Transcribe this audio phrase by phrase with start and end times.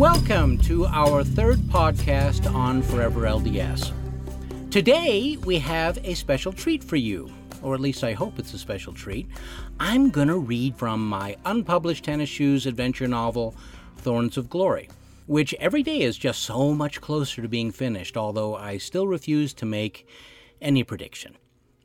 [0.00, 3.92] Welcome to our third podcast on Forever LDS.
[4.70, 7.30] Today we have a special treat for you,
[7.60, 9.28] or at least I hope it's a special treat.
[9.78, 13.54] I'm going to read from my unpublished Tennis Shoes adventure novel,
[13.98, 14.88] Thorns of Glory,
[15.26, 19.52] which every day is just so much closer to being finished, although I still refuse
[19.52, 20.08] to make
[20.62, 21.36] any prediction.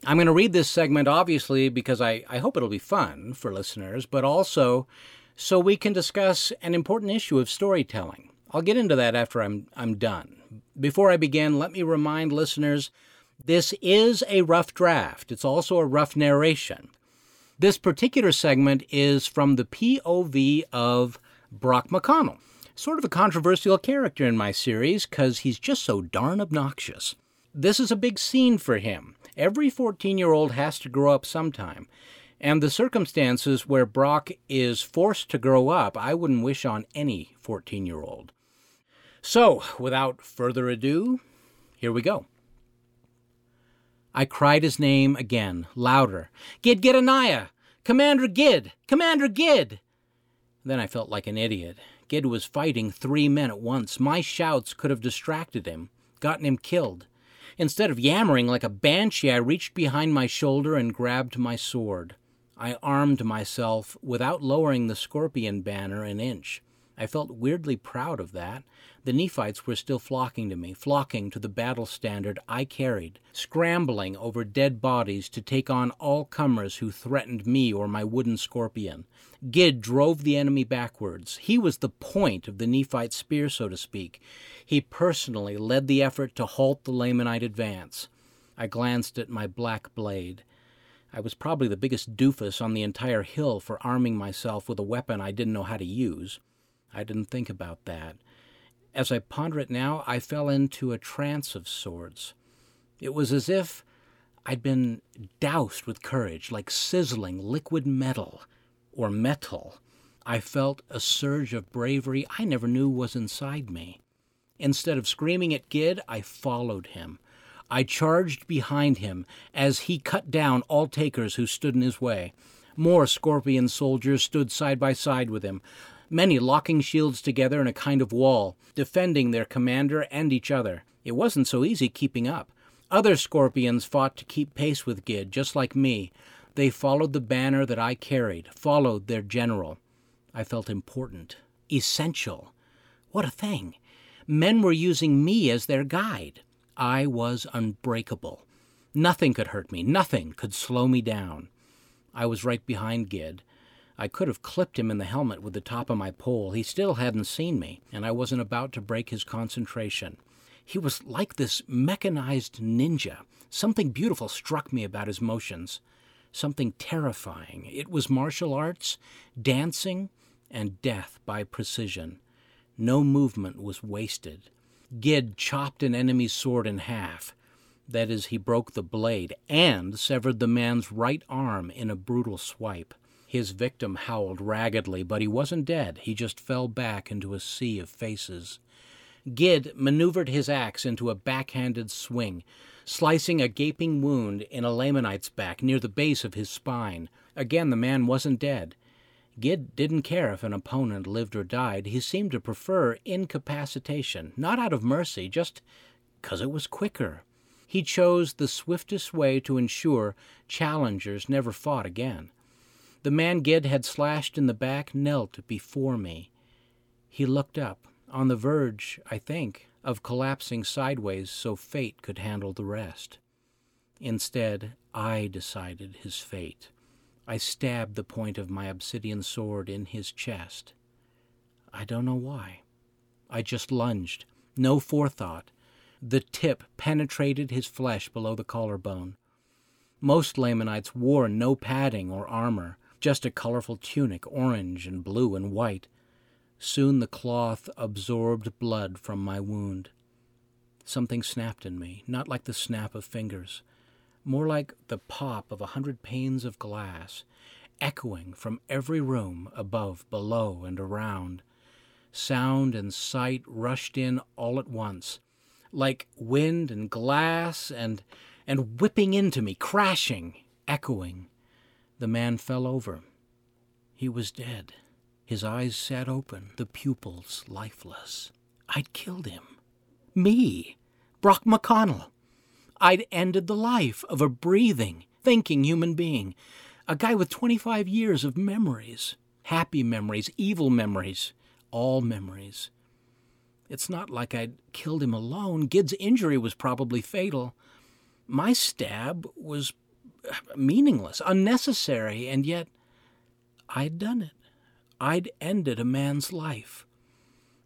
[0.05, 3.51] I'm going to read this segment, obviously, because I, I hope it'll be fun for
[3.51, 4.87] listeners, but also
[5.35, 8.29] so we can discuss an important issue of storytelling.
[8.51, 10.35] I'll get into that after I'm, I'm done.
[10.79, 12.91] Before I begin, let me remind listeners
[13.43, 15.31] this is a rough draft.
[15.31, 16.89] It's also a rough narration.
[17.59, 21.19] This particular segment is from the POV of
[21.51, 22.37] Brock McConnell,
[22.75, 27.15] sort of a controversial character in my series because he's just so darn obnoxious.
[27.53, 29.15] This is a big scene for him.
[29.37, 31.87] Every 14 year old has to grow up sometime.
[32.39, 37.35] And the circumstances where Brock is forced to grow up, I wouldn't wish on any
[37.41, 38.31] 14 year old.
[39.21, 41.19] So, without further ado,
[41.77, 42.25] here we go.
[44.13, 46.29] I cried his name again, louder.
[46.61, 47.49] Gid Gideoniah!
[47.83, 48.71] Commander Gid!
[48.87, 49.79] Commander Gid!
[50.63, 51.77] Then I felt like an idiot.
[52.07, 53.99] Gid was fighting three men at once.
[53.99, 55.89] My shouts could have distracted him,
[56.19, 57.07] gotten him killed.
[57.57, 62.15] Instead of yammering like a banshee, I reached behind my shoulder and grabbed my sword.
[62.57, 66.61] I armed myself without lowering the scorpion banner an inch.
[66.97, 68.63] I felt weirdly proud of that.
[69.03, 74.15] The Nephites were still flocking to me, flocking to the battle standard I carried, scrambling
[74.15, 79.05] over dead bodies to take on all comers who threatened me or my wooden scorpion.
[79.51, 81.37] Gid drove the enemy backwards.
[81.37, 84.21] He was the point of the Nephite spear, so to speak.
[84.65, 88.07] He personally led the effort to halt the Lamanite advance.
[88.57, 90.43] I glanced at my black blade.
[91.15, 94.83] I was probably the biggest doofus on the entire hill for arming myself with a
[94.83, 96.41] weapon I didn't know how to use.
[96.93, 98.17] I didn't think about that.
[98.93, 102.33] As I ponder it now, I fell into a trance of sorts.
[102.99, 103.85] It was as if
[104.45, 105.01] I'd been
[105.39, 108.41] doused with courage, like sizzling liquid metal
[108.91, 109.77] or metal.
[110.25, 114.01] I felt a surge of bravery I never knew was inside me.
[114.59, 117.19] Instead of screaming at Gid, I followed him.
[117.69, 122.33] I charged behind him as he cut down all takers who stood in his way.
[122.75, 125.61] More scorpion soldiers stood side by side with him,
[126.09, 130.83] many locking shields together in a kind of wall, defending their commander and each other.
[131.03, 132.51] It wasn't so easy keeping up.
[132.91, 136.11] Other scorpions fought to keep pace with Gid, just like me.
[136.55, 139.77] They followed the banner that I carried, followed their general.
[140.33, 141.37] I felt important,
[141.71, 142.53] essential.
[143.11, 143.75] What a thing!
[144.27, 146.41] Men were using me as their guide.
[146.77, 148.45] I was unbreakable.
[148.93, 151.49] Nothing could hurt me, nothing could slow me down.
[152.13, 153.43] I was right behind Gid.
[153.97, 156.51] I could have clipped him in the helmet with the top of my pole.
[156.51, 160.17] He still hadn't seen me, and I wasn't about to break his concentration.
[160.63, 163.19] He was like this mechanized ninja.
[163.49, 165.79] Something beautiful struck me about his motions,
[166.31, 167.69] something terrifying.
[167.71, 168.97] It was martial arts,
[169.41, 170.09] dancing,
[170.51, 172.19] and death by precision.
[172.77, 174.49] No movement was wasted.
[174.99, 177.35] Gid chopped an enemy's sword in half.
[177.87, 182.37] That is, he broke the blade and severed the man's right arm in a brutal
[182.37, 182.93] swipe.
[183.27, 185.99] His victim howled raggedly, but he wasn't dead.
[186.03, 188.59] He just fell back into a sea of faces.
[189.33, 192.43] Gid maneuvered his axe into a backhanded swing,
[192.85, 197.09] slicing a gaping wound in a Lamanite's back near the base of his spine.
[197.35, 198.75] Again, the man wasn't dead.
[199.39, 201.87] Gid didn't care if an opponent lived or died.
[201.87, 205.61] He seemed to prefer incapacitation, not out of mercy, just
[206.21, 207.23] because it was quicker.
[207.67, 210.15] He chose the swiftest way to ensure
[210.47, 212.29] challengers never fought again.
[213.03, 216.31] The man Gid had slashed in the back knelt before me.
[217.09, 222.53] He looked up, on the verge, I think, of collapsing sideways so fate could handle
[222.53, 223.19] the rest.
[223.99, 226.69] Instead, I decided his fate.
[227.27, 230.73] I stabbed the point of my obsidian sword in his chest.
[231.73, 232.61] I don't know why.
[233.29, 235.49] I just lunged, no forethought.
[236.01, 239.15] The tip penetrated his flesh below the collarbone.
[239.99, 245.51] Most Lamanites wore no padding or armor, just a colorful tunic, orange and blue and
[245.51, 245.87] white.
[246.59, 249.89] Soon the cloth absorbed blood from my wound.
[250.83, 253.63] Something snapped in me, not like the snap of fingers
[254.25, 257.23] more like the pop of a hundred panes of glass,
[257.79, 261.43] echoing from every room above, below, and around.
[262.11, 265.19] Sound and sight rushed in all at once,
[265.71, 268.03] like wind and glass and
[268.47, 270.35] and whipping into me, crashing,
[270.67, 271.27] echoing.
[271.99, 273.01] The man fell over.
[273.95, 274.73] He was dead.
[275.25, 278.31] His eyes sat open, the pupils lifeless.
[278.69, 279.43] I'd killed him.
[280.13, 280.77] Me,
[281.21, 282.11] Brock McConnell.
[282.81, 286.35] I'd ended the life of a breathing, thinking human being,
[286.87, 291.31] a guy with 25 years of memories happy memories, evil memories,
[291.69, 292.71] all memories.
[293.69, 295.67] It's not like I'd killed him alone.
[295.67, 297.53] Gid's injury was probably fatal.
[298.27, 299.71] My stab was
[300.27, 302.67] uh, meaningless, unnecessary, and yet
[303.69, 304.31] I'd done it.
[304.99, 306.87] I'd ended a man's life.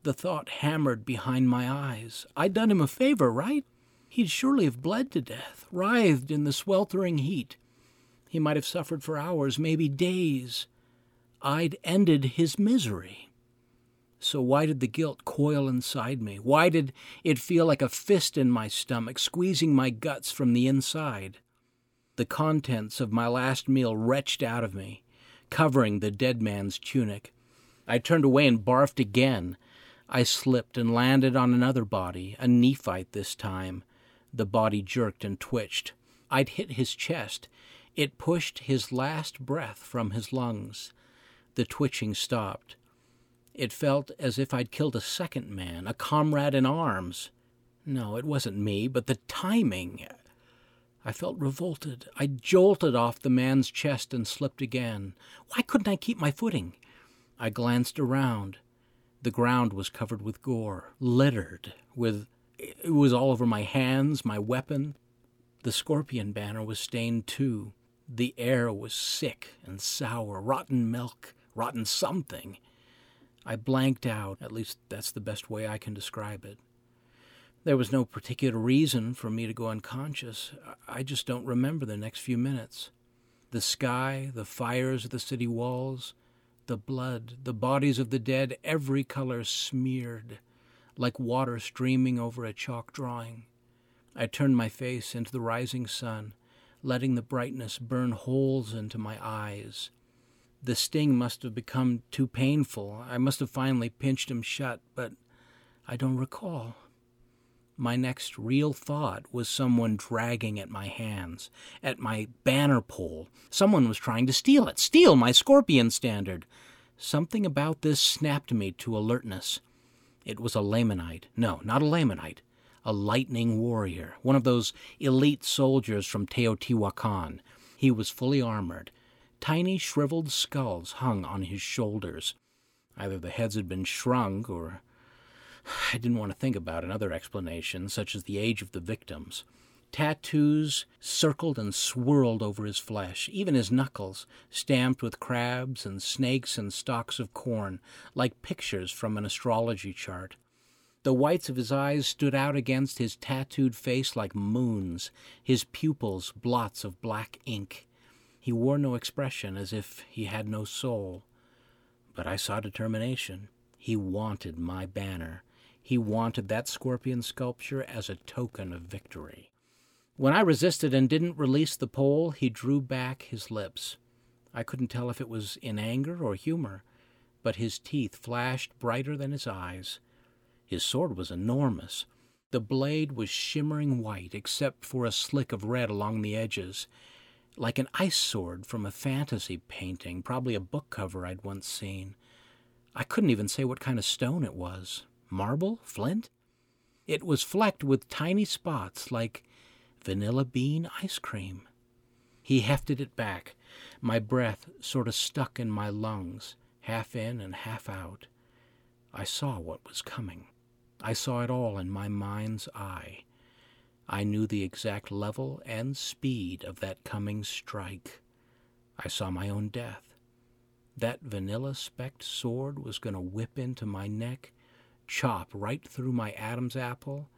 [0.03, 2.25] The thought hammered behind my eyes.
[2.35, 3.65] I'd done him a favor, right?
[4.09, 7.57] He'd surely have bled to death, writhed in the sweltering heat.
[8.27, 10.67] He might have suffered for hours, maybe days.
[11.41, 13.29] I'd ended his misery.
[14.19, 16.37] So why did the guilt coil inside me?
[16.37, 16.91] Why did
[17.23, 21.37] it feel like a fist in my stomach, squeezing my guts from the inside?
[22.17, 25.03] The contents of my last meal retched out of me,
[25.49, 27.33] covering the dead man's tunic.
[27.87, 29.55] I turned away and barfed again.
[30.09, 33.83] I slipped and landed on another body, a Nephite this time,
[34.33, 35.93] the body jerked and twitched.
[36.29, 37.47] I'd hit his chest.
[37.95, 40.93] It pushed his last breath from his lungs.
[41.55, 42.75] The twitching stopped.
[43.53, 47.31] It felt as if I'd killed a second man, a comrade in arms.
[47.85, 50.05] No, it wasn't me, but the timing.
[51.03, 52.07] I felt revolted.
[52.17, 55.13] I jolted off the man's chest and slipped again.
[55.49, 56.75] Why couldn't I keep my footing?
[57.39, 58.57] I glanced around.
[59.21, 62.27] The ground was covered with gore, littered with
[62.59, 64.95] it was all over my hands, my weapon.
[65.63, 67.73] The scorpion banner was stained too.
[68.07, 72.57] The air was sick and sour, rotten milk, rotten something.
[73.45, 76.57] I blanked out, at least that's the best way I can describe it.
[77.63, 80.51] There was no particular reason for me to go unconscious.
[80.87, 82.91] I just don't remember the next few minutes.
[83.51, 86.13] The sky, the fires of the city walls,
[86.67, 90.39] the blood, the bodies of the dead, every color smeared
[90.99, 93.45] like water streaming over a chalk drawing.
[94.15, 96.33] I turned my face into the rising sun,
[96.83, 99.91] letting the brightness burn holes into my eyes.
[100.61, 103.01] The sting must have become too painful.
[103.09, 105.13] I must have finally pinched him shut, but
[105.87, 106.75] I don't recall.
[107.77, 111.49] My next real thought was someone dragging at my hands,
[111.81, 113.29] at my banner pole.
[113.49, 116.45] Someone was trying to steal it, steal my scorpion standard.
[116.97, 119.61] Something about this snapped me to alertness.
[120.29, 121.23] It was a Lamanite.
[121.35, 122.41] No, not a Lamanite.
[122.85, 127.39] A lightning warrior, one of those elite soldiers from Teotihuacan.
[127.75, 128.91] He was fully armored.
[129.41, 132.35] Tiny shriveled skulls hung on his shoulders.
[132.95, 134.83] Either the heads had been shrunk, or
[135.93, 139.45] I didn't want to think about another explanation, such as the age of the victims.
[139.91, 146.57] Tattoos circled and swirled over his flesh, even his knuckles, stamped with crabs and snakes
[146.57, 147.79] and stalks of corn,
[148.13, 150.35] like pictures from an astrology chart.
[151.03, 155.11] The whites of his eyes stood out against his tattooed face like moons,
[155.43, 157.87] his pupils blots of black ink.
[158.39, 161.23] He wore no expression, as if he had no soul.
[162.15, 163.49] But I saw determination.
[163.77, 165.43] He wanted my banner.
[165.81, 169.48] He wanted that scorpion sculpture as a token of victory.
[170.19, 173.95] When I resisted and didn't release the pole, he drew back his lips.
[174.53, 176.83] I couldn't tell if it was in anger or humor,
[177.41, 180.01] but his teeth flashed brighter than his eyes.
[180.65, 182.05] His sword was enormous.
[182.51, 186.85] The blade was shimmering white except for a slick of red along the edges,
[187.55, 192.15] like an ice sword from a fantasy painting, probably a book cover I'd once seen.
[192.93, 195.05] I couldn't even say what kind of stone it was.
[195.29, 195.79] Marble?
[195.81, 196.29] Flint?
[197.07, 199.43] It was flecked with tiny spots like
[200.03, 201.67] vanilla bean ice cream.
[202.41, 203.55] He hefted it back.
[204.01, 208.27] My breath sort of stuck in my lungs, half in and half out.
[209.13, 210.47] I saw what was coming.
[211.01, 213.23] I saw it all in my mind's eye.
[214.07, 218.21] I knew the exact level and speed of that coming strike.
[218.97, 220.15] I saw my own death.
[220.97, 224.51] That vanilla specked sword was going to whip into my neck,
[225.07, 227.29] chop right through my Adam's apple,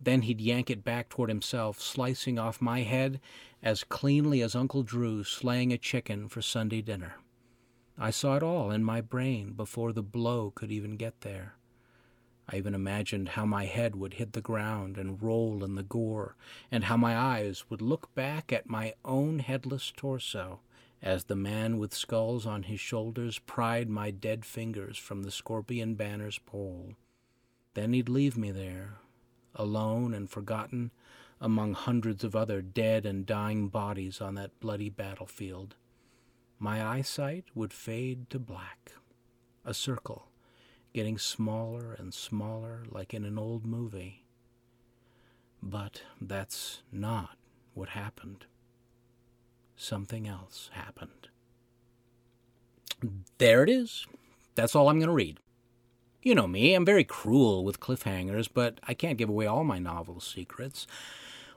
[0.00, 3.20] then he'd yank it back toward himself, slicing off my head
[3.62, 7.16] as cleanly as Uncle Drew slaying a chicken for Sunday dinner.
[7.98, 11.54] I saw it all in my brain before the blow could even get there.
[12.48, 16.36] I even imagined how my head would hit the ground and roll in the gore,
[16.70, 20.60] and how my eyes would look back at my own headless torso
[21.02, 25.94] as the man with skulls on his shoulders pried my dead fingers from the scorpion
[25.94, 26.94] banner's pole.
[27.74, 28.98] Then he'd leave me there,
[29.58, 30.90] alone and forgotten
[31.40, 35.76] among hundreds of other dead and dying bodies on that bloody battlefield.
[36.58, 38.92] My eyesight would fade to black.
[39.64, 40.28] a circle,
[40.94, 44.24] getting smaller and smaller like in an old movie.
[45.62, 47.36] But that's not
[47.74, 48.46] what happened.
[49.76, 51.28] Something else happened.
[53.38, 54.06] There it is.
[54.54, 55.38] That's all I'm going to read.
[56.20, 59.78] You know me, I'm very cruel with cliffhangers, but I can't give away all my
[59.78, 60.86] novel secrets.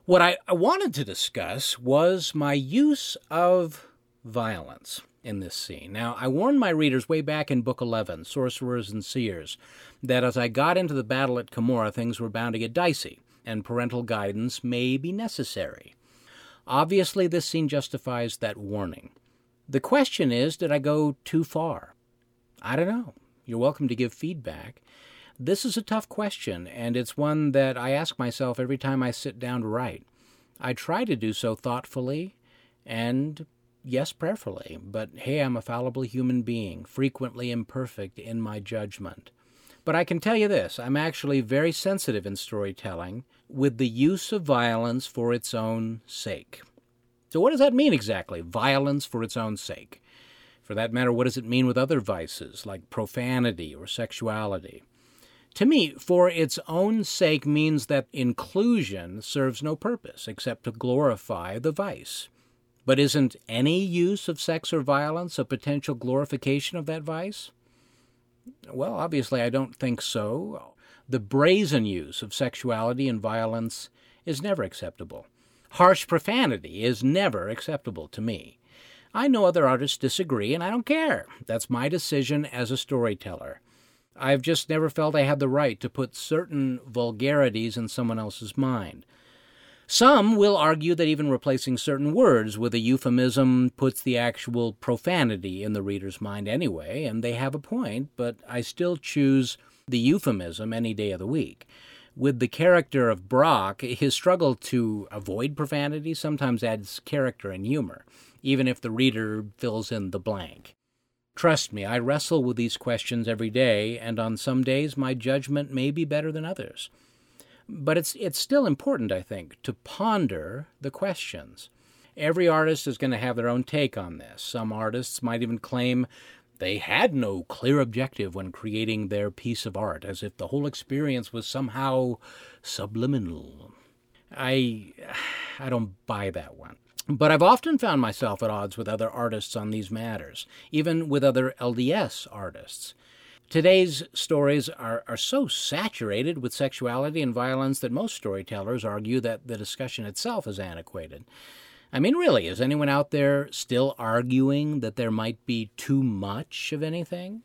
[0.05, 3.87] What I, I wanted to discuss was my use of
[4.23, 5.91] violence in this scene.
[5.91, 9.57] Now, I warned my readers way back in Book 11, Sorcerers and Seers,
[10.03, 13.19] that as I got into the battle at Cumorah, things were bound to get dicey,
[13.43, 15.95] and parental guidance may be necessary.
[16.67, 19.09] Obviously, this scene justifies that warning.
[19.67, 21.95] The question is did I go too far?
[22.61, 23.13] I don't know.
[23.45, 24.81] You're welcome to give feedback.
[25.39, 29.11] This is a tough question, and it's one that I ask myself every time I
[29.11, 30.05] sit down to write.
[30.59, 32.35] I try to do so thoughtfully
[32.85, 33.47] and,
[33.83, 39.31] yes, prayerfully, but hey, I'm a fallible human being, frequently imperfect in my judgment.
[39.83, 44.31] But I can tell you this I'm actually very sensitive in storytelling with the use
[44.31, 46.61] of violence for its own sake.
[47.29, 48.41] So, what does that mean exactly?
[48.41, 50.01] Violence for its own sake.
[50.63, 54.83] For that matter, what does it mean with other vices like profanity or sexuality?
[55.55, 61.59] To me, for its own sake means that inclusion serves no purpose except to glorify
[61.59, 62.29] the vice.
[62.85, 67.51] But isn't any use of sex or violence a potential glorification of that vice?
[68.71, 70.73] Well, obviously, I don't think so.
[71.07, 73.89] The brazen use of sexuality and violence
[74.25, 75.27] is never acceptable.
[75.71, 78.57] Harsh profanity is never acceptable to me.
[79.13, 81.25] I know other artists disagree, and I don't care.
[81.45, 83.61] That's my decision as a storyteller.
[84.15, 88.57] I've just never felt I had the right to put certain vulgarities in someone else's
[88.57, 89.05] mind.
[89.87, 95.63] Some will argue that even replacing certain words with a euphemism puts the actual profanity
[95.63, 99.97] in the reader's mind anyway, and they have a point, but I still choose the
[99.97, 101.67] euphemism any day of the week
[102.15, 108.05] with the character of Brock, his struggle to avoid profanity sometimes adds character and humor,
[108.41, 110.75] even if the reader fills in the blank.
[111.35, 115.71] Trust me, I wrestle with these questions every day, and on some days my judgment
[115.71, 116.89] may be better than others.
[117.69, 121.69] But it's, it's still important, I think, to ponder the questions.
[122.17, 124.41] Every artist is going to have their own take on this.
[124.41, 126.05] Some artists might even claim
[126.59, 130.67] they had no clear objective when creating their piece of art, as if the whole
[130.67, 132.17] experience was somehow
[132.61, 133.71] subliminal.
[134.35, 134.93] I,
[135.59, 136.75] I don't buy that one.
[137.07, 141.23] But I've often found myself at odds with other artists on these matters, even with
[141.23, 142.93] other LDS artists.
[143.49, 149.47] Today's stories are, are so saturated with sexuality and violence that most storytellers argue that
[149.47, 151.25] the discussion itself is antiquated.
[151.91, 156.71] I mean, really, is anyone out there still arguing that there might be too much
[156.71, 157.41] of anything?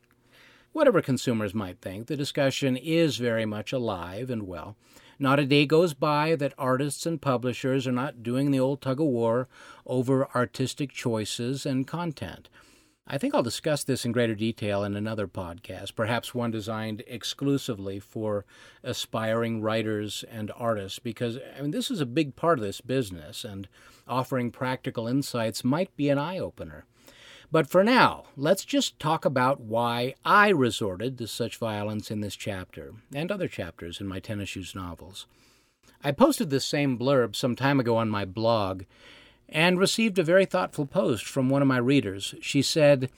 [0.72, 4.76] Whatever consumers might think, the discussion is very much alive and well.
[5.18, 9.00] Not a day goes by that artists and publishers are not doing the old tug
[9.00, 9.48] of war
[9.86, 12.48] over artistic choices and content.
[13.08, 18.00] I think I'll discuss this in greater detail in another podcast, perhaps one designed exclusively
[18.00, 18.44] for
[18.82, 23.44] aspiring writers and artists, because I mean, this is a big part of this business,
[23.44, 23.68] and
[24.08, 26.84] offering practical insights might be an eye opener.
[27.52, 32.36] But for now, let's just talk about why I resorted to such violence in this
[32.36, 35.26] chapter and other chapters in my Tennis Shoes novels.
[36.02, 38.82] I posted this same blurb some time ago on my blog,
[39.48, 42.34] and received a very thoughtful post from one of my readers.
[42.40, 43.10] She said,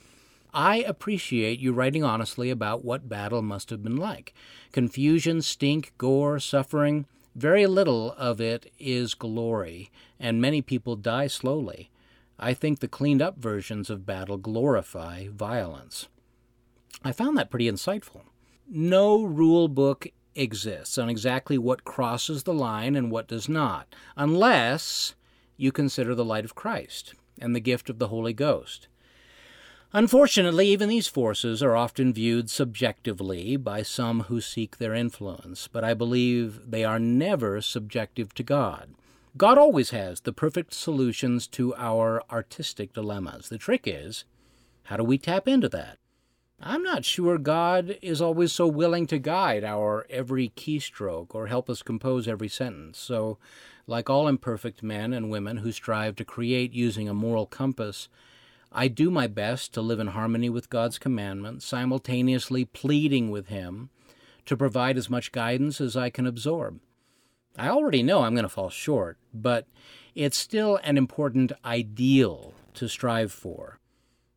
[0.53, 4.33] I appreciate you writing honestly about what battle must have been like.
[4.71, 7.05] Confusion, stink, gore, suffering,
[7.35, 11.89] very little of it is glory, and many people die slowly.
[12.39, 16.07] I think the cleaned up versions of battle glorify violence.
[17.03, 18.21] I found that pretty insightful.
[18.67, 25.15] No rule book exists on exactly what crosses the line and what does not, unless
[25.57, 28.87] you consider the light of Christ and the gift of the Holy Ghost.
[29.91, 35.83] Unfortunately, even these forces are often viewed subjectively by some who seek their influence, but
[35.83, 38.89] I believe they are never subjective to God.
[39.39, 43.47] God always has the perfect solutions to our artistic dilemmas.
[43.47, 44.25] The trick is,
[44.83, 45.97] how do we tap into that?
[46.59, 51.69] I'm not sure God is always so willing to guide our every keystroke or help
[51.69, 52.99] us compose every sentence.
[52.99, 53.37] So
[53.87, 58.09] like all imperfect men and women who strive to create using a moral compass,
[58.73, 63.89] I do my best to live in harmony with God's commandments, simultaneously pleading with Him
[64.47, 66.81] to provide as much guidance as I can absorb.
[67.57, 69.65] I already know I'm going to fall short, but
[70.15, 73.79] it's still an important ideal to strive for.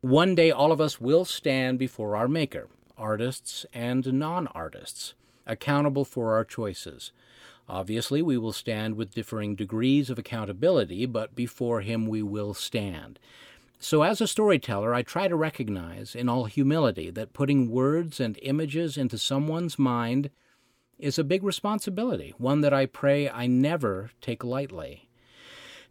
[0.01, 2.67] One day all of us will stand before our Maker.
[2.97, 5.13] artists and non artists,
[5.47, 7.11] accountable for our choices.
[7.69, 13.19] Obviously, we will stand with differing degrees of accountability, but before Him we will stand.
[13.79, 18.37] So, as a storyteller, I try to recognize, in all humility, that putting words and
[18.41, 20.29] images into someone's mind
[21.03, 25.09] is a big responsibility, one that I pray I never take lightly.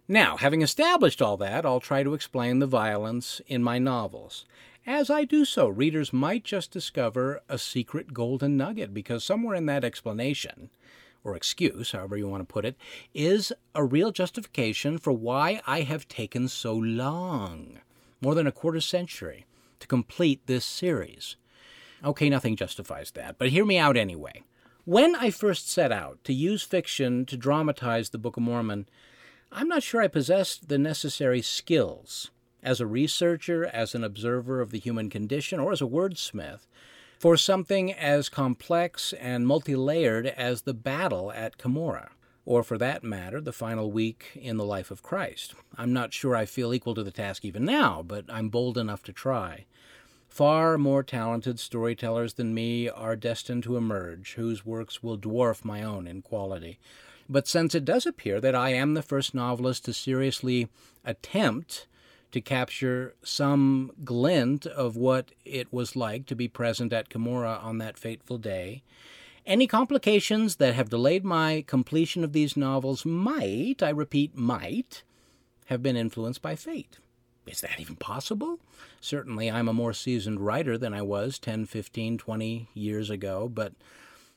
[0.08, 4.46] Now, having established all that, I'll try to explain the violence in my novels.
[4.86, 9.66] As I do so, readers might just discover a secret golden nugget because somewhere in
[9.66, 10.70] that explanation,
[11.22, 12.76] or excuse, however you want to put it,
[13.14, 17.78] is a real justification for why I have taken so long
[18.20, 19.44] more than a quarter century
[19.78, 21.36] to complete this series.
[22.02, 24.42] Okay, nothing justifies that, but hear me out anyway.
[24.84, 28.88] When I first set out to use fiction to dramatize the Book of Mormon,
[29.52, 32.32] I'm not sure I possessed the necessary skills
[32.64, 36.66] as a researcher, as an observer of the human condition, or as a wordsmith
[37.16, 42.08] for something as complex and multi layered as the battle at Cumorah,
[42.44, 45.54] or for that matter, the final week in the life of Christ.
[45.78, 49.04] I'm not sure I feel equal to the task even now, but I'm bold enough
[49.04, 49.66] to try.
[50.32, 55.82] Far more talented storytellers than me are destined to emerge, whose works will dwarf my
[55.82, 56.78] own in quality.
[57.28, 60.70] But since it does appear that I am the first novelist to seriously
[61.04, 61.86] attempt
[62.30, 67.76] to capture some glint of what it was like to be present at Cumorah on
[67.76, 68.82] that fateful day,
[69.44, 75.02] any complications that have delayed my completion of these novels might, I repeat, might,
[75.66, 76.96] have been influenced by fate.
[77.46, 78.60] Is that even possible?
[79.00, 83.72] Certainly, I'm a more seasoned writer than I was 10, 15, 20 years ago, but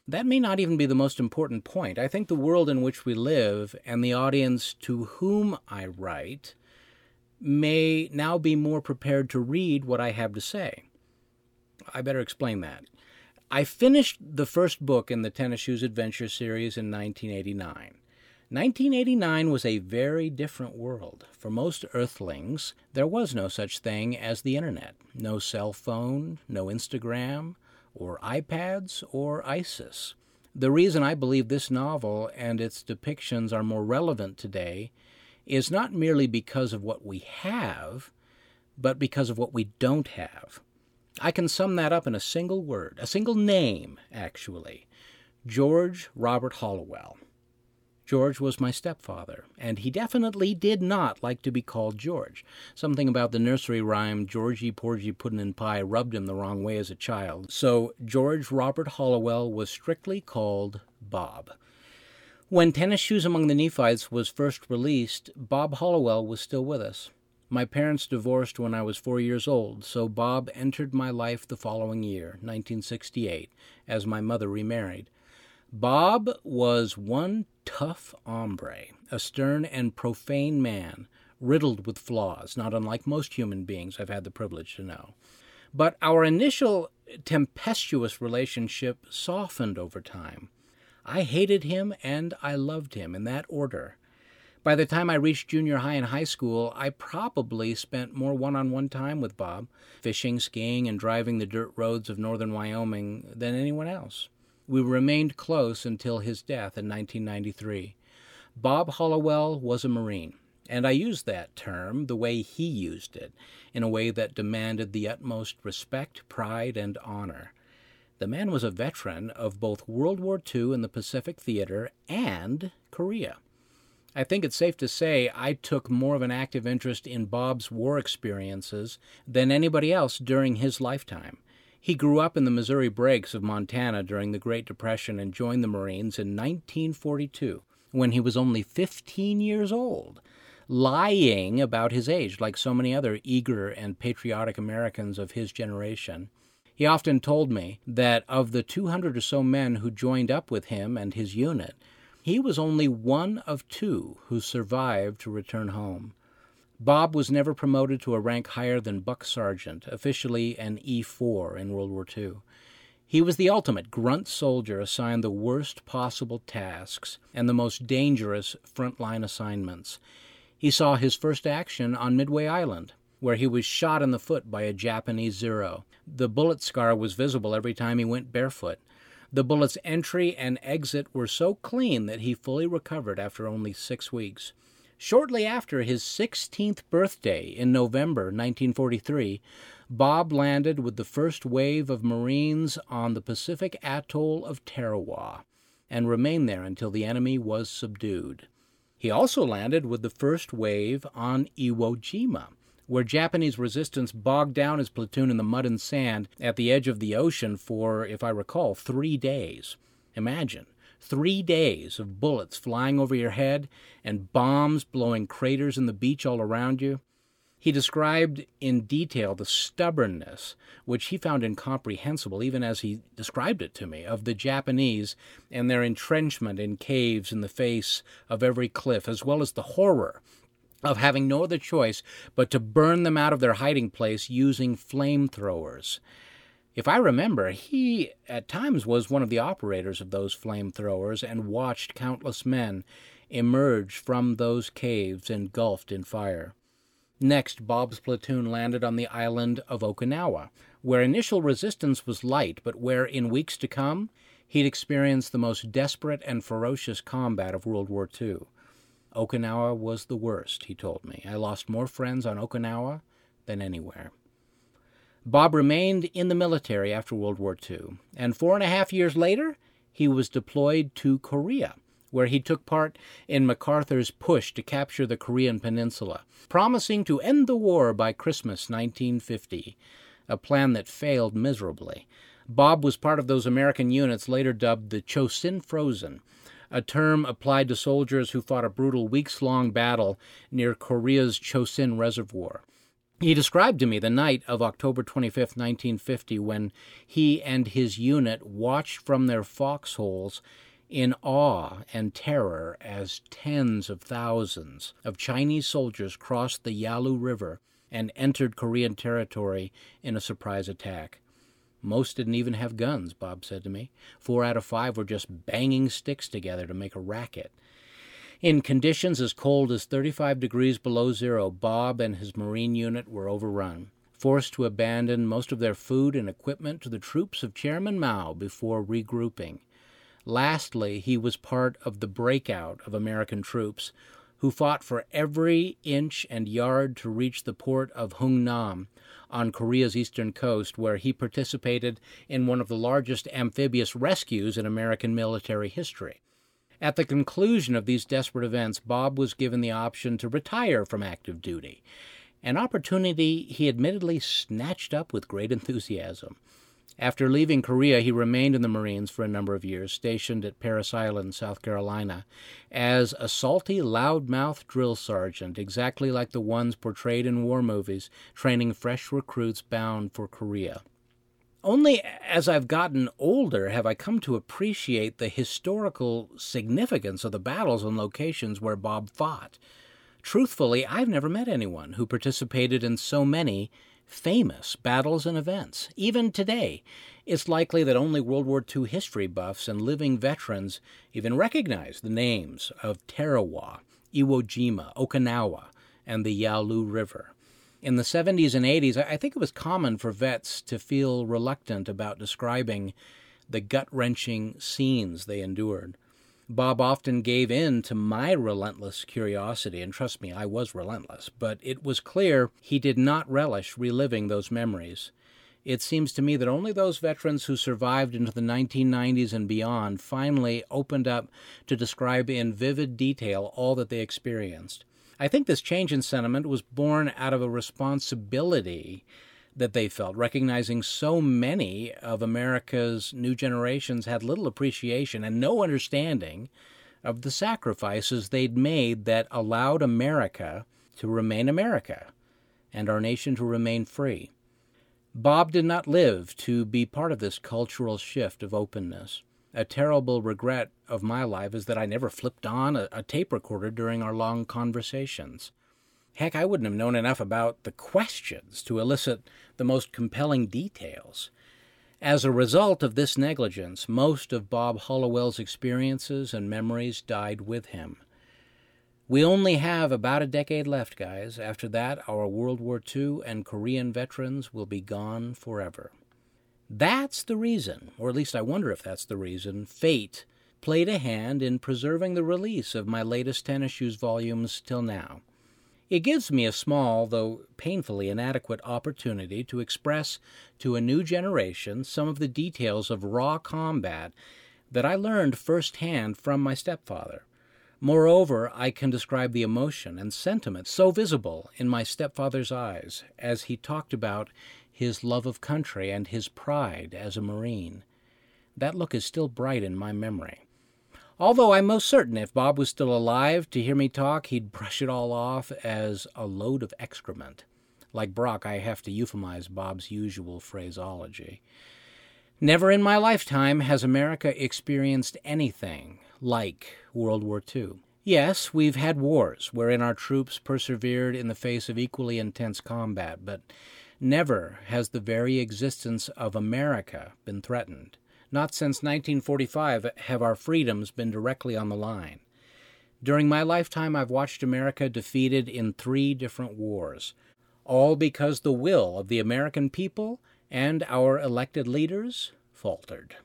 [0.08, 2.00] that may not even be the most important point.
[2.00, 6.56] I think the world in which we live and the audience to whom I write
[7.40, 10.86] may now be more prepared to read what I have to say.
[11.94, 12.86] I better explain that.
[13.52, 17.96] I finished the first book in the Tennis Shoes Adventure series in 1989.
[18.56, 21.26] 1989 was a very different world.
[21.38, 24.96] For most earthlings, there was no such thing as the internet.
[25.14, 27.56] No cell phone, no Instagram,
[27.94, 30.14] or iPads or ISIS.
[30.56, 34.94] The reason I believe this novel and its depictions are more relevant today
[35.46, 38.10] is not merely because of what we have,
[38.78, 40.62] but because of what we don't have.
[41.20, 44.88] I can sum that up in a single word, a single name, actually
[45.46, 47.18] George Robert Hollowell.
[48.06, 52.46] George was my stepfather, and he definitely did not like to be called George.
[52.76, 56.78] Something about the nursery rhyme Georgie Porgy Puddin' and Pie rubbed him the wrong way
[56.78, 61.52] as a child, so George Robert Hollowell was strictly called Bob.
[62.50, 67.10] When Tennis Shoes Among the Nephites was first released, Bob Hollowell was still with us.
[67.50, 71.58] My parents divorced when I was four years old, so Bob entered my life the
[71.58, 73.52] following year, 1968,
[73.88, 75.10] as my mother remarried.
[75.72, 81.08] Bob was one tough hombre, a stern and profane man,
[81.42, 85.16] riddled with flaws, not unlike most human beings I've had the privilege to know.
[85.74, 86.90] But our initial
[87.26, 90.50] tempestuous relationship softened over time.
[91.06, 93.98] I hated him and I loved him in that order.
[94.64, 98.56] By the time I reached junior high and high school, I probably spent more one
[98.56, 99.68] on one time with Bob,
[100.02, 104.30] fishing, skiing, and driving the dirt roads of northern Wyoming, than anyone else.
[104.68, 107.96] We remained close until his death in 1993.
[108.56, 110.34] Bob Hollowell was a Marine,
[110.68, 113.34] and I use that term the way he used it,
[113.74, 117.54] in a way that demanded the utmost respect, pride, and honor.
[118.18, 122.72] The man was a veteran of both World War II and the Pacific Theater and
[122.90, 123.38] Korea.
[124.16, 127.70] I think it's safe to say I took more of an active interest in Bob's
[127.70, 128.98] war experiences
[129.28, 131.38] than anybody else during his lifetime.
[131.86, 135.64] He grew up in the Missouri Breaks of Montana during the Great Depression and joined
[135.64, 140.20] the Marines in 1942 when he was only 15 years old,
[140.68, 146.32] lying about his age like so many other eager and patriotic Americans of his generation.
[146.74, 150.66] He often told me that of the 200 or so men who joined up with
[150.66, 151.76] him and his unit,
[152.24, 156.15] he was only one of two who survived to return home.
[156.80, 161.72] Bob was never promoted to a rank higher than buck sergeant, officially an E4 in
[161.72, 162.34] World War II.
[163.08, 168.56] He was the ultimate grunt soldier assigned the worst possible tasks and the most dangerous
[168.68, 170.00] frontline assignments.
[170.58, 174.52] He saw his first action on Midway Island, where he was shot in the foot
[174.52, 175.86] by a Japanese Zero.
[176.06, 178.80] The bullet scar was visible every time he went barefoot.
[179.32, 184.12] The bullet's entry and exit were so clean that he fully recovered after only six
[184.12, 184.52] weeks.
[185.08, 189.40] Shortly after his 16th birthday in November 1943,
[189.88, 195.44] Bob landed with the first wave of Marines on the Pacific atoll of Tarawa
[195.92, 198.48] and remained there until the enemy was subdued.
[198.98, 202.48] He also landed with the first wave on Iwo Jima,
[202.88, 206.88] where Japanese resistance bogged down his platoon in the mud and sand at the edge
[206.88, 209.78] of the ocean for, if I recall, three days.
[210.16, 210.66] Imagine
[211.00, 213.68] three days of bullets flying over your head
[214.04, 217.00] and bombs blowing craters in the beach all around you.
[217.66, 220.56] He described in detail the stubbornness,
[220.86, 225.16] which he found incomprehensible even as he described it to me, of the Japanese
[225.50, 229.64] and their entrenchment in caves in the face of every cliff, as well as the
[229.64, 230.22] horror
[230.84, 232.04] of having no other choice
[232.36, 236.00] but to burn them out of their hiding place using flamethrowers.
[236.76, 241.48] If I remember, he at times was one of the operators of those flamethrowers and
[241.48, 242.84] watched countless men
[243.30, 246.54] emerge from those caves engulfed in fire.
[247.18, 250.50] Next, Bob's platoon landed on the island of Okinawa,
[250.82, 254.10] where initial resistance was light, but where in weeks to come
[254.46, 258.40] he'd experience the most desperate and ferocious combat of World War II.
[259.16, 261.24] Okinawa was the worst, he told me.
[261.26, 263.00] I lost more friends on Okinawa
[263.46, 264.12] than anywhere.
[265.28, 269.18] Bob remained in the military after World War II, and four and a half years
[269.18, 269.58] later,
[269.92, 271.74] he was deployed to Korea,
[272.12, 277.48] where he took part in MacArthur's push to capture the Korean peninsula, promising to end
[277.48, 279.76] the war by Christmas 1950,
[280.30, 282.08] a plan that failed miserably.
[282.48, 286.22] Bob was part of those American units later dubbed the Chosin Frozen,
[286.70, 290.20] a term applied to soldiers who fought a brutal weeks long battle
[290.52, 292.62] near Korea's Chosin Reservoir.
[293.22, 296.74] He described to me the night of October 25th, 1950, when
[297.08, 300.42] he and his unit watched from their foxholes
[300.90, 307.62] in awe and terror as tens of thousands of Chinese soldiers crossed the Yalu River
[307.90, 309.72] and entered Korean territory
[310.04, 311.22] in a surprise attack.
[311.82, 313.92] Most didn't even have guns, Bob said to me.
[314.20, 317.52] Four out of five were just banging sticks together to make a racket.
[318.42, 323.30] In conditions as cold as 35 degrees below zero, Bob and his Marine unit were
[323.30, 327.98] overrun, forced to abandon most of their food and equipment to the troops of Chairman
[327.98, 329.60] Mao before regrouping.
[330.26, 333.94] Lastly, he was part of the breakout of American troops
[334.40, 338.88] who fought for every inch and yard to reach the port of Hungnam
[339.30, 344.66] on Korea's eastern coast, where he participated in one of the largest amphibious rescues in
[344.66, 346.22] American military history.
[346.82, 351.04] At the conclusion of these desperate events, Bob was given the option to retire from
[351.04, 351.82] active duty,
[352.44, 356.36] an opportunity he admittedly snatched up with great enthusiasm.
[356.98, 360.62] After leaving Korea, he remained in the Marines for a number of years, stationed at
[360.62, 362.26] Parris Island, South Carolina,
[362.72, 368.74] as a salty, loud-mouthed drill sergeant, exactly like the ones portrayed in war movies, training
[368.74, 370.84] fresh recruits bound for Korea.
[371.66, 377.40] Only as I've gotten older have I come to appreciate the historical significance of the
[377.40, 379.58] battles and locations where Bob fought.
[380.22, 383.72] Truthfully, I've never met anyone who participated in so many
[384.06, 385.90] famous battles and events.
[385.96, 386.84] Even today,
[387.26, 390.82] it's likely that only World War II history buffs and living veterans
[391.14, 393.80] even recognize the names of Tarawa,
[394.14, 395.70] Iwo Jima, Okinawa,
[396.06, 397.35] and the Yalu River.
[397.86, 401.88] In the 70s and 80s, I think it was common for vets to feel reluctant
[401.88, 402.96] about describing
[403.48, 405.96] the gut wrenching scenes they endured.
[406.50, 411.60] Bob often gave in to my relentless curiosity, and trust me, I was relentless, but
[411.62, 415.12] it was clear he did not relish reliving those memories.
[415.64, 420.02] It seems to me that only those veterans who survived into the 1990s and beyond
[420.02, 421.28] finally opened up
[421.68, 424.86] to describe in vivid detail all that they experienced.
[425.20, 429.06] I think this change in sentiment was born out of a responsibility
[429.56, 435.64] that they felt, recognizing so many of America's new generations had little appreciation and no
[435.64, 436.50] understanding
[437.04, 440.66] of the sacrifices they'd made that allowed America
[440.98, 442.08] to remain America
[442.74, 444.32] and our nation to remain free.
[445.14, 449.24] Bob did not live to be part of this cultural shift of openness.
[449.58, 453.32] A terrible regret of my life is that I never flipped on a, a tape
[453.32, 455.54] recorder during our long conversations.
[456.16, 459.22] Heck, I wouldn't have known enough about the questions to elicit
[459.56, 461.32] the most compelling details.
[462.02, 467.68] As a result of this negligence, most of Bob Hollowell's experiences and memories died with
[467.68, 467.96] him.
[469.08, 471.40] We only have about a decade left, guys.
[471.40, 475.92] After that, our World War II and Korean veterans will be gone forever.
[476.70, 480.26] That's the reason, or at least I wonder if that's the reason, fate
[480.66, 485.22] played a hand in preserving the release of my latest tennis shoes volumes till now.
[485.92, 490.18] It gives me a small, though painfully inadequate, opportunity to express
[490.58, 494.12] to a new generation some of the details of raw combat
[494.72, 497.26] that I learned firsthand from my stepfather.
[497.80, 503.44] Moreover, I can describe the emotion and sentiment so visible in my stepfather's eyes as
[503.44, 504.32] he talked about
[504.76, 507.86] his love of country and his pride as a Marine.
[508.58, 510.48] That look is still bright in my memory.
[511.18, 514.82] Although I'm most certain if Bob was still alive to hear me talk, he'd brush
[514.82, 517.46] it all off as a load of excrement.
[517.94, 521.42] Like Brock, I have to euphemize Bob's usual phraseology.
[522.42, 527.76] Never in my lifetime has America experienced anything like World War II.
[528.04, 533.20] Yes, we've had wars wherein our troops persevered in the face of equally intense combat,
[533.24, 533.40] but
[534.00, 537.98] never has the very existence of America been threatened.
[538.32, 542.20] Not since 1945 have our freedoms been directly on the line.
[543.02, 547.14] During my lifetime, I've watched America defeated in three different wars,
[547.64, 553.16] all because the will of the American people and our elected leaders faltered,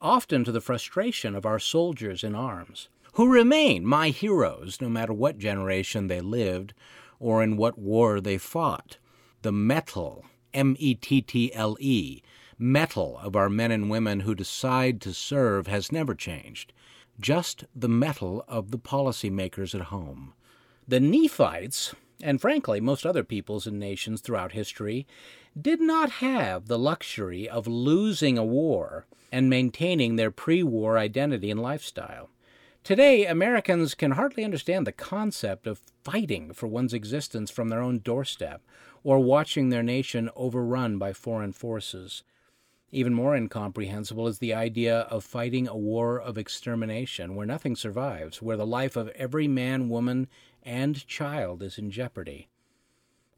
[0.00, 5.12] often to the frustration of our soldiers in arms, who remain my heroes no matter
[5.12, 6.74] what generation they lived
[7.18, 8.98] or in what war they fought.
[9.42, 12.22] The mettle, M E T T L E,
[12.58, 16.74] mettle of our men and women who decide to serve has never changed,
[17.18, 20.34] just the mettle of the policymakers at home.
[20.86, 25.06] The Nephites, and frankly most other peoples and nations throughout history,
[25.58, 31.50] did not have the luxury of losing a war and maintaining their pre war identity
[31.50, 32.28] and lifestyle.
[32.82, 37.98] Today, Americans can hardly understand the concept of fighting for one's existence from their own
[37.98, 38.62] doorstep
[39.02, 42.22] or watching their nation overrun by foreign forces.
[42.92, 48.42] Even more incomprehensible is the idea of fighting a war of extermination where nothing survives,
[48.42, 50.28] where the life of every man, woman,
[50.62, 52.48] and child is in jeopardy.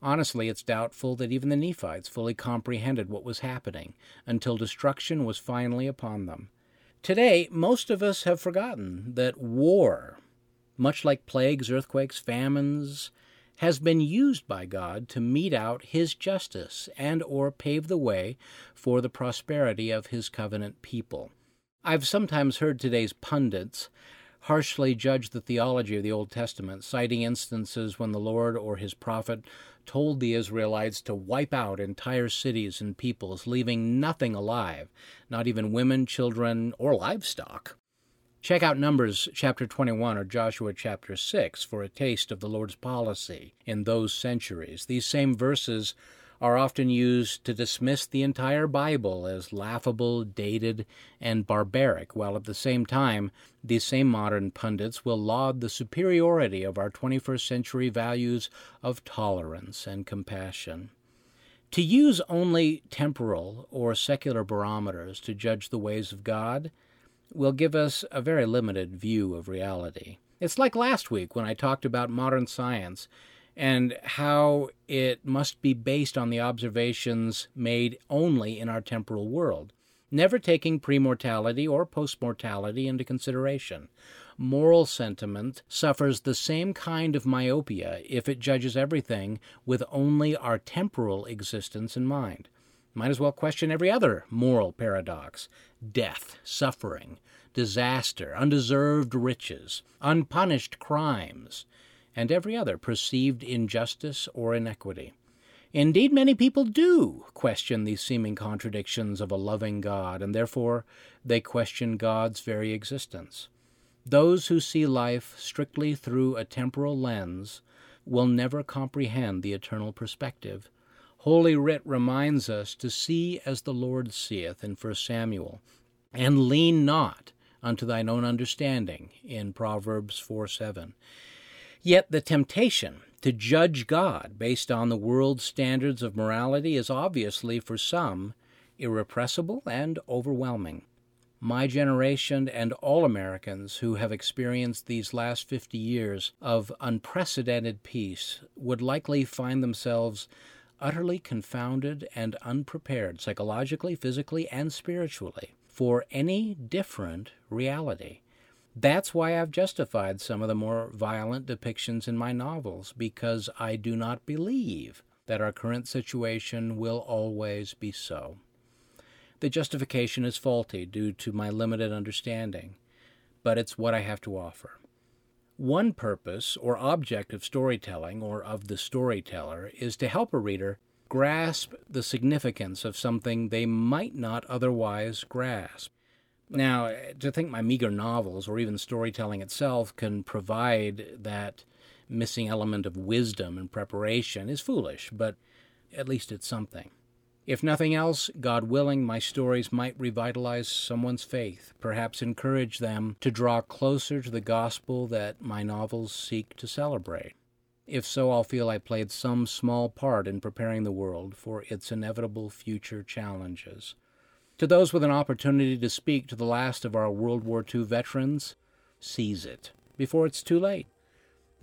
[0.01, 3.95] Honestly, it's doubtful that even the Nephites fully comprehended what was happening
[4.27, 6.49] until destruction was finally upon them.
[7.03, 10.19] Today, most of us have forgotten that war,
[10.77, 13.11] much like plagues, earthquakes, famines,
[13.57, 18.37] has been used by God to mete out his justice and or pave the way
[18.75, 21.31] for the prosperity of his covenant people.
[21.85, 23.89] I've sometimes heard today's pundits
[24.43, 28.95] harshly judge the theology of the Old Testament, citing instances when the Lord or his
[28.95, 29.45] prophet
[29.87, 34.89] told the Israelites to wipe out entire cities and peoples, leaving nothing alive,
[35.31, 37.77] not even women, children, or livestock.
[38.43, 42.75] Check out Numbers chapter 21 or Joshua chapter 6 for a taste of the Lord's
[42.75, 44.87] policy in those centuries.
[44.87, 45.95] These same verses
[46.41, 50.87] are often used to dismiss the entire Bible as laughable, dated,
[51.21, 53.31] and barbaric, while at the same time,
[53.63, 58.51] these same modern pundits will laud the superiority of our 21st century values
[58.83, 60.91] of tolerance and compassion.
[61.71, 66.73] To use only temporal or secular barometers to judge the ways of God
[67.35, 70.19] will give us a very limited view of reality.
[70.41, 73.09] It's like last week when I talked about modern science
[73.57, 79.73] and how it must be based on the observations made only in our temporal world,
[80.11, 83.89] never taking premortality or postmortality into consideration.
[84.39, 90.59] Moral sentiment suffers the same kind of myopia if it judges everything with only our
[90.59, 92.49] temporal existence in mind.
[92.95, 95.49] Might as well question every other moral paradox
[95.93, 97.19] death, suffering,
[97.55, 101.65] disaster, undeserved riches, unpunished crimes,
[102.15, 105.13] and every other perceived injustice or inequity.
[105.73, 110.85] Indeed, many people do question these seeming contradictions of a loving God, and therefore
[111.25, 113.49] they question God's very existence.
[114.05, 117.63] Those who see life strictly through a temporal lens
[118.05, 120.69] will never comprehend the eternal perspective
[121.23, 125.63] Holy Writ reminds us to see as the Lord seeth in 1 Samuel,
[126.13, 127.31] and lean not
[127.63, 130.95] unto thine own understanding in Proverbs 4 7.
[131.81, 137.61] Yet the temptation to judge God based on the world's standards of morality is obviously
[137.61, 138.35] for some
[138.77, 140.87] irrepressible and overwhelming.
[141.39, 148.41] My generation and all Americans who have experienced these last 50 years of unprecedented peace
[148.57, 150.27] would likely find themselves
[150.83, 158.21] utterly confounded and unprepared psychologically, physically, and spiritually for any different reality.
[158.77, 163.77] That's why I've justified some of the more violent depictions in my novels, because I
[163.77, 168.39] do not believe that our current situation will always be so.
[169.41, 172.77] The justification is faulty due to my limited understanding.
[173.43, 174.79] but it's what I have to offer.
[175.63, 180.81] One purpose or object of storytelling or of the storyteller is to help a reader
[181.09, 185.93] grasp the significance of something they might not otherwise grasp.
[186.51, 191.63] Now, to think my meager novels or even storytelling itself can provide that
[192.09, 195.37] missing element of wisdom and preparation is foolish, but
[195.97, 196.91] at least it's something.
[197.45, 203.33] If nothing else, God willing, my stories might revitalize someone's faith, perhaps encourage them to
[203.33, 207.33] draw closer to the gospel that my novels seek to celebrate.
[207.85, 211.91] If so, I'll feel I played some small part in preparing the world for its
[211.91, 213.97] inevitable future challenges.
[214.59, 217.83] To those with an opportunity to speak to the last of our World War II
[217.83, 218.55] veterans,
[219.01, 220.87] seize it before it's too late.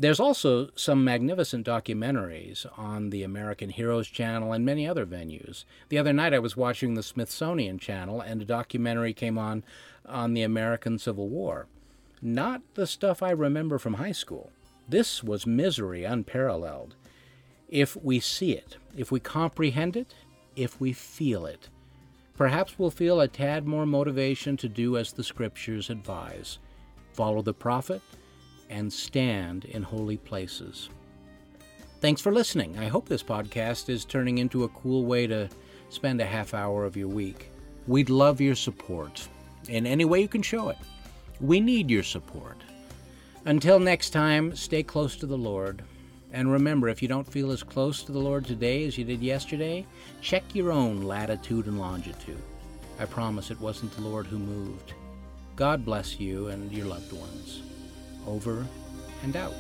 [0.02, 5.66] There's also some magnificent documentaries on the American Heroes Channel and many other venues.
[5.90, 9.62] The other night I was watching the Smithsonian Channel and a documentary came on
[10.06, 11.68] on the American Civil War.
[12.22, 14.52] Not the stuff I remember from high school.
[14.88, 16.96] This was misery unparalleled.
[17.68, 20.16] If we see it, if we comprehend it,
[20.56, 21.68] if we feel it,
[22.38, 26.58] perhaps we'll feel a tad more motivation to do as the Scriptures advise
[27.12, 28.02] follow the prophet
[28.70, 30.90] and stand in holy places.
[32.02, 32.78] Thanks for listening.
[32.78, 35.50] I hope this podcast is turning into a cool way to
[35.90, 37.52] spend a half hour of your week.
[37.88, 39.28] We'd love your support
[39.68, 40.78] in any way you can show it.
[41.42, 42.58] We need your support.
[43.46, 45.84] Until next time, stay close to the Lord.
[46.32, 49.22] And remember, if you don't feel as close to the Lord today as you did
[49.22, 49.86] yesterday,
[50.22, 52.42] check your own latitude and longitude.
[53.00, 54.94] I promise it wasn't the Lord who moved.
[55.56, 57.64] God bless you and your loved ones
[58.28, 58.66] over
[59.24, 59.54] and out.